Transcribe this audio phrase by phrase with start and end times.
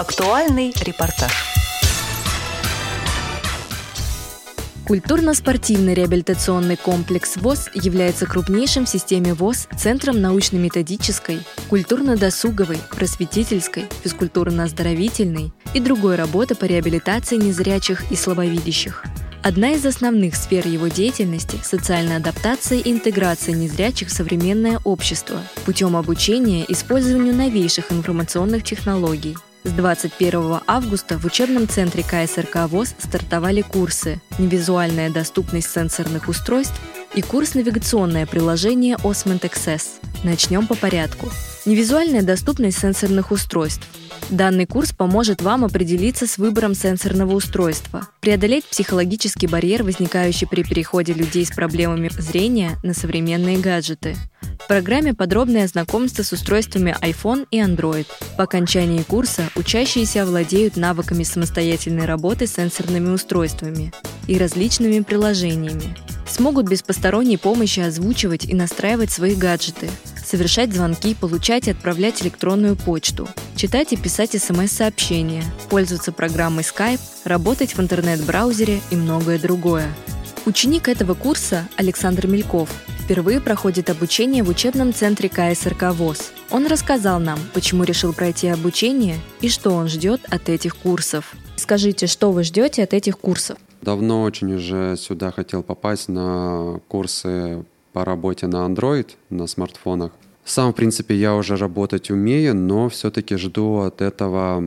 [0.00, 1.30] Актуальный репортаж.
[4.86, 15.80] Культурно-спортивный реабилитационный комплекс ВОЗ является крупнейшим в системе ВОЗ центром научно-методической, культурно-досуговой, просветительской, физкультурно-оздоровительной и
[15.80, 19.04] другой работы по реабилитации незрячих и слабовидящих.
[19.42, 25.94] Одна из основных сфер его деятельности– социальная адаптация и интеграция незрячих в современное общество путем
[25.94, 34.20] обучения использованию новейших информационных технологий– с 21 августа в учебном центре КСРК ВОЗ стартовали курсы
[34.38, 36.80] «Невизуальная доступность сенсорных устройств»
[37.14, 39.82] и курс «Навигационное приложение Osment Access».
[40.24, 41.28] Начнем по порядку.
[41.66, 43.86] Невизуальная доступность сенсорных устройств.
[44.30, 51.12] Данный курс поможет вам определиться с выбором сенсорного устройства, преодолеть психологический барьер, возникающий при переходе
[51.12, 54.16] людей с проблемами зрения на современные гаджеты.
[54.70, 58.06] Программе подробное знакомство с устройствами iPhone и Android.
[58.36, 63.92] По окончании курса учащиеся овладеют навыками самостоятельной работы с сенсорными устройствами
[64.28, 65.96] и различными приложениями.
[66.28, 69.90] Смогут без посторонней помощи озвучивать и настраивать свои гаджеты,
[70.24, 77.76] совершать звонки, получать и отправлять электронную почту, читать и писать смс-сообщения, пользоваться программой Skype, работать
[77.76, 79.88] в интернет-браузере и многое другое.
[80.46, 82.70] Ученик этого курса Александр Мельков
[83.10, 86.30] впервые проходит обучение в учебном центре КСРК ВОЗ.
[86.48, 91.34] Он рассказал нам, почему решил пройти обучение и что он ждет от этих курсов.
[91.56, 93.58] Скажите, что вы ждете от этих курсов?
[93.82, 100.12] Давно очень уже сюда хотел попасть на курсы по работе на Android, на смартфонах.
[100.44, 104.62] Сам, в принципе, я уже работать умею, но все-таки жду от этого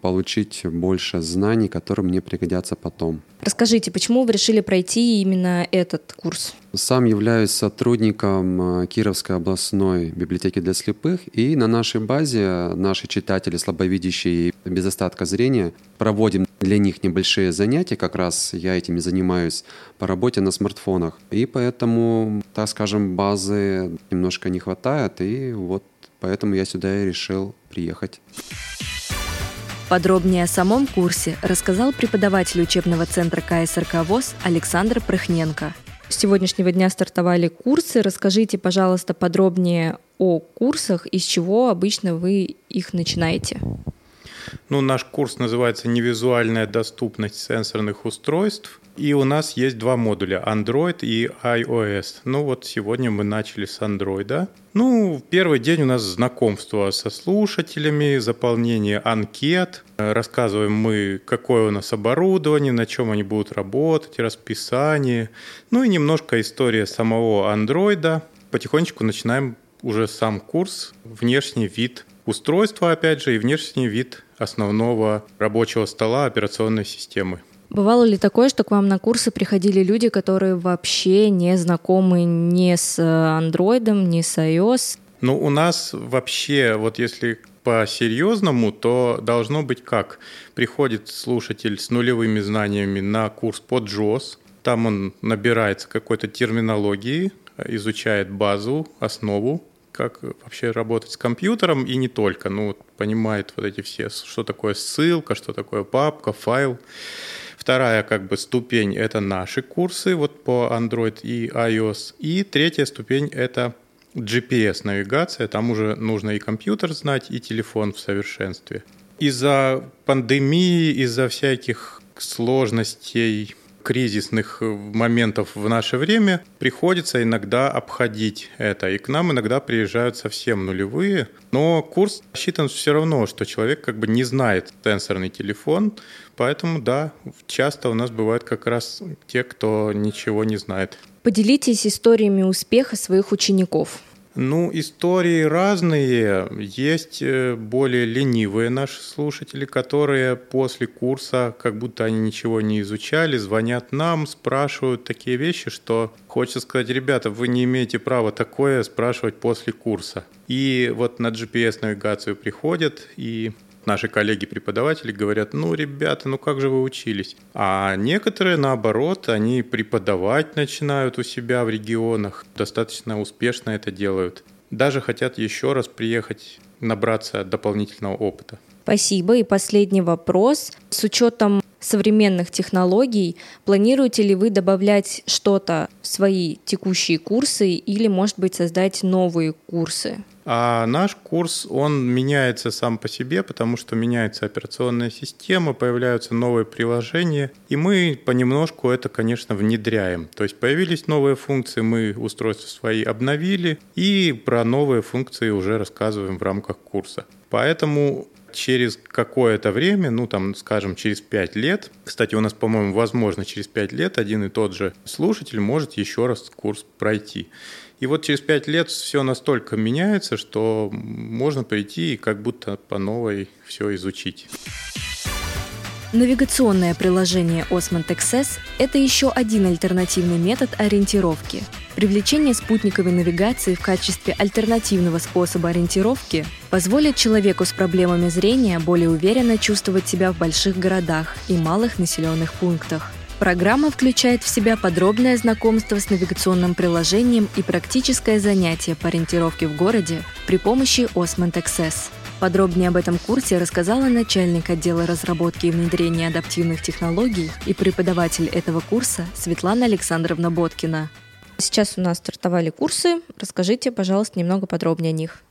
[0.00, 3.22] получить больше знаний, которые мне пригодятся потом.
[3.40, 6.54] Расскажите, почему вы решили пройти именно этот курс?
[6.76, 13.56] Сам являюсь сотрудником э, Кировской областной библиотеки для слепых, и на нашей базе наши читатели,
[13.56, 19.64] слабовидящие и без остатка зрения, проводим для них небольшие занятия, как раз я этими занимаюсь
[19.96, 21.18] по работе на смартфонах.
[21.30, 25.82] И поэтому, так скажем, базы немножко не хватает, и вот
[26.20, 28.20] поэтому я сюда и решил приехать.
[29.88, 35.72] Подробнее о самом курсе рассказал преподаватель учебного центра КСРК ВОЗ Александр Прыхненко.
[36.08, 38.00] С сегодняшнего дня стартовали курсы.
[38.00, 43.60] Расскажите, пожалуйста, подробнее о курсах, из чего обычно вы их начинаете.
[44.68, 48.80] Ну, наш курс называется «Невизуальная доступность сенсорных устройств».
[48.96, 52.20] И у нас есть два модуля– Android и iOS.
[52.24, 54.48] Ну вот сегодня мы начали с Android.
[54.72, 59.84] Ну, первый день у нас знакомство со слушателями, заполнение анкет.
[59.98, 65.28] Рассказываем мы, какое у нас оборудование, на чем они будут работать, расписание.
[65.70, 68.22] Ну и немножко история самого Android.
[68.50, 75.86] Потихонечку начинаем уже сам курс, внешний вид устройства, опять же, и внешний вид основного рабочего
[75.86, 77.40] стола операционной системы.
[77.70, 82.74] Бывало ли такое, что к вам на курсы приходили люди, которые вообще не знакомы ни
[82.74, 84.98] с андроидом, ни с iOS?
[85.20, 90.20] Ну, у нас вообще, вот если по-серьезному, то должно быть как?
[90.54, 97.32] Приходит слушатель с нулевыми знаниями на курс по JOS, там он набирается какой-то терминологии,
[97.66, 99.64] изучает базу, основу,
[99.96, 104.74] как вообще работать с компьютером и не только, ну, понимает вот эти все, что такое
[104.74, 106.78] ссылка, что такое папка, файл.
[107.56, 112.14] Вторая как бы ступень– это наши курсы вот по Android и iOS.
[112.18, 113.74] И третья ступень– это
[114.14, 115.48] GPS-навигация.
[115.48, 118.84] Там уже нужно и компьютер знать, и телефон в совершенстве.
[119.18, 128.90] Из-за пандемии, из-за всяких сложностей кризисных моментов в наше время приходится иногда обходить это.
[128.90, 131.28] И к нам иногда приезжают совсем нулевые.
[131.52, 135.92] Но курс рассчитан все равно, что человек как бы не знает сенсорный телефон.
[136.34, 137.12] Поэтому, да,
[137.46, 140.98] часто у нас бывают как раз те, кто ничего не знает.
[141.22, 144.00] Поделитесь историями успеха своих учеников.
[144.36, 146.46] Ну, истории разные.
[146.60, 153.38] Есть э, более ленивые наши слушатели, которые после курса, как будто они ничего не изучали,
[153.38, 159.36] звонят нам, спрашивают такие вещи, что хочется сказать, ребята, вы не имеете права такое спрашивать
[159.36, 160.26] после курса.
[160.48, 163.52] И вот на GPS-навигацию приходят и
[163.86, 167.36] наши коллеги-преподаватели говорят, ну, ребята, ну как же вы учились?
[167.54, 174.44] А некоторые, наоборот, они преподавать начинают у себя в регионах, достаточно успешно это делают.
[174.70, 178.58] Даже хотят еще раз приехать, набраться дополнительного опыта.
[178.86, 179.36] Спасибо.
[179.36, 180.70] И последний вопрос.
[180.90, 183.36] С учетом современных технологий.
[183.64, 190.22] Планируете ли вы добавлять что-то в свои текущие курсы или, может быть, создать новые курсы?
[190.44, 196.64] А наш курс, он меняется сам по себе, потому что меняется операционная система, появляются новые
[196.64, 200.28] приложения, и мы понемножку это, конечно, внедряем.
[200.32, 206.38] То есть появились новые функции, мы устройства свои обновили, и про новые функции уже рассказываем
[206.38, 207.26] в рамках курса.
[207.50, 213.44] Поэтому через какое-то время, ну там, скажем, через 5 лет, кстати, у нас, по-моему, возможно,
[213.44, 217.48] через 5 лет один и тот же слушатель может еще раз курс пройти.
[217.98, 222.98] И вот через пять лет все настолько меняется, что можно прийти и как будто по
[222.98, 224.48] новой все изучить.
[226.12, 231.62] Навигационное приложение Osmond XS– это еще один альтернативный метод ориентировки.
[231.96, 239.58] Привлечение спутниковой навигации в качестве альтернативного способа ориентировки позволит человеку с проблемами зрения более уверенно
[239.58, 245.98] чувствовать себя в больших городах и малых населенных пунктах– Программа включает в себя подробное знакомство
[245.98, 252.08] с навигационным приложением и практическое занятие по ориентировке в городе при помощи Osmond Access.
[252.40, 258.80] Подробнее об этом курсе рассказала начальник отдела разработки и внедрения адаптивных технологий и преподаватель этого
[258.80, 261.10] курса Светлана Александровна Боткина.
[261.58, 263.20] Сейчас у нас стартовали курсы.
[263.38, 265.42] Расскажите, пожалуйста, немного подробнее о них.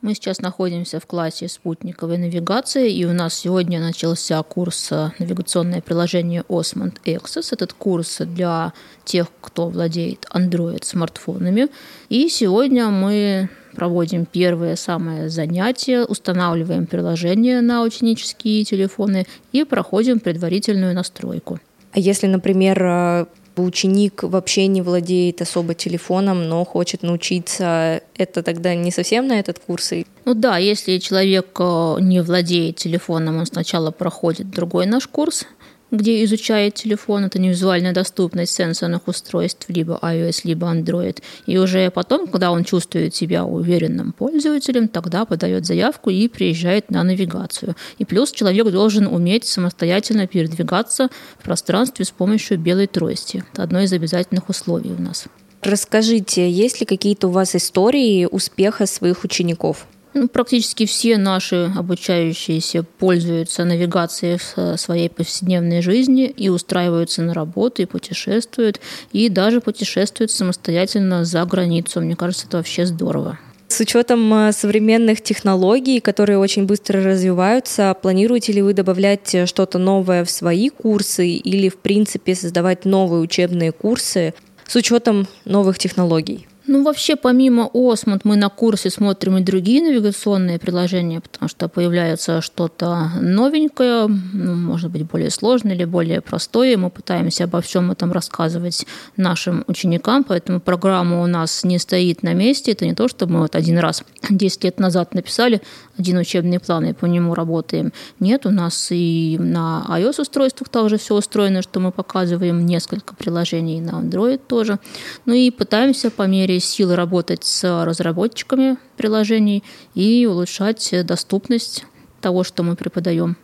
[0.00, 5.80] Мы сейчас находимся в классе спутниковой навигации, и у нас сегодня начался курс э, навигационное
[5.80, 7.48] приложение Osmond Access.
[7.50, 8.72] Этот курс для
[9.04, 11.66] тех, кто владеет Android смартфонами.
[12.10, 20.94] И сегодня мы проводим первое самое занятие, устанавливаем приложение на ученические телефоны и проходим предварительную
[20.94, 21.58] настройку.
[21.92, 23.26] А если, например, э,
[23.62, 29.58] ученик вообще не владеет особо телефоном, но хочет научиться, это тогда не совсем на этот
[29.58, 29.92] курс?
[30.24, 35.46] Ну да, если человек э, не владеет телефоном, он сначала проходит другой наш курс,
[35.90, 41.22] где изучает телефон, это не визуальная доступность сенсорных устройств, либо iOS, либо Android.
[41.46, 47.02] И уже потом, когда он чувствует себя уверенным пользователем, тогда подает заявку и приезжает на
[47.02, 47.74] навигацию.
[47.98, 51.08] И плюс человек должен уметь самостоятельно передвигаться
[51.38, 53.44] в пространстве с помощью белой трости.
[53.52, 55.26] Это одно из обязательных условий у нас.
[55.62, 59.86] Расскажите, есть ли какие-то у вас истории успеха своих учеников?
[60.14, 67.82] Ну, практически все наши обучающиеся пользуются навигацией в своей повседневной жизни и устраиваются на работу,
[67.82, 68.80] и путешествуют,
[69.12, 72.00] и даже путешествуют самостоятельно за границу.
[72.00, 73.38] Мне кажется, это вообще здорово.
[73.68, 80.24] С учетом э, современных технологий, которые очень быстро развиваются, планируете ли вы добавлять что-то новое
[80.24, 84.32] в свои курсы или, в принципе, создавать новые учебные курсы
[84.66, 86.48] с учетом новых технологий?
[86.70, 92.42] Ну, вообще, помимо Осмот, мы на курсе смотрим и другие навигационные приложения, потому что появляется
[92.42, 96.76] что-то новенькое, ну, может быть, более сложное или более простое.
[96.76, 98.86] Мы пытаемся обо всем этом рассказывать
[99.16, 102.72] нашим ученикам, поэтому программа у нас не стоит на месте.
[102.72, 105.62] Это не то, что мы вот один раз 10 лет назад написали
[105.96, 107.92] один учебный план и по нему работаем.
[108.20, 114.00] Нет, у нас и на iOS-устройствах также все устроено, что мы показываем несколько приложений на
[114.02, 114.78] Android тоже.
[115.24, 119.64] Ну и пытаемся по мере силы работать с разработчиками приложений
[119.94, 121.84] и улучшать доступность
[122.20, 123.36] того, что мы преподаем.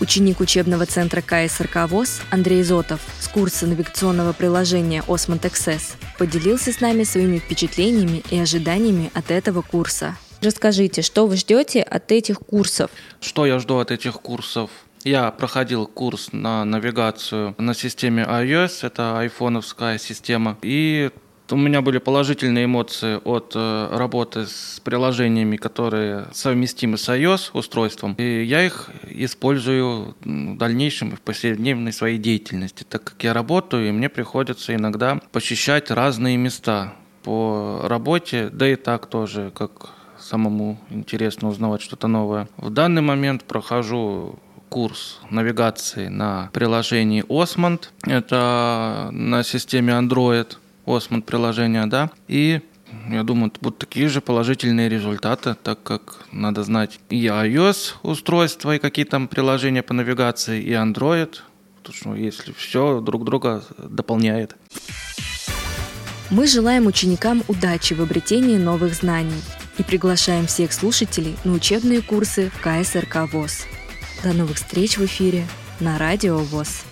[0.00, 6.80] Ученик учебного центра КСРК ВОЗ Андрей Зотов с курса навигационного приложения Osmond Access поделился с
[6.80, 10.16] нами своими впечатлениями и ожиданиями от этого курса.
[10.42, 12.90] Расскажите, что вы ждете от этих курсов?
[13.20, 14.70] Что я жду от этих курсов?
[15.04, 21.10] Я проходил курс на навигацию на системе iOS, это айфоновская система, и
[21.50, 28.14] у меня были положительные эмоции от э, работы с приложениями, которые совместимы с iOS устройством.
[28.14, 33.92] И я их использую в дальнейшем в повседневной своей деятельности, так как я работаю, и
[33.92, 41.48] мне приходится иногда посещать разные места по работе, да и так тоже, как самому интересно
[41.48, 42.48] узнавать что-то новое.
[42.56, 47.90] В данный момент прохожу курс навигации на приложении Osmond.
[48.06, 50.56] Это на системе Android.
[50.86, 52.60] Osmond приложения, да, и
[53.10, 58.78] я думаю, будут такие же положительные результаты, так как надо знать и iOS устройства, и
[58.78, 61.36] какие там приложения по навигации, и Android,
[61.76, 64.56] потому что если все друг друга дополняет.
[66.30, 69.42] Мы желаем ученикам удачи в обретении новых знаний
[69.78, 73.66] и приглашаем всех слушателей на учебные курсы в КСРК ВОЗ.
[74.22, 75.46] До новых встреч в эфире
[75.80, 76.84] на Радио ВОЗ.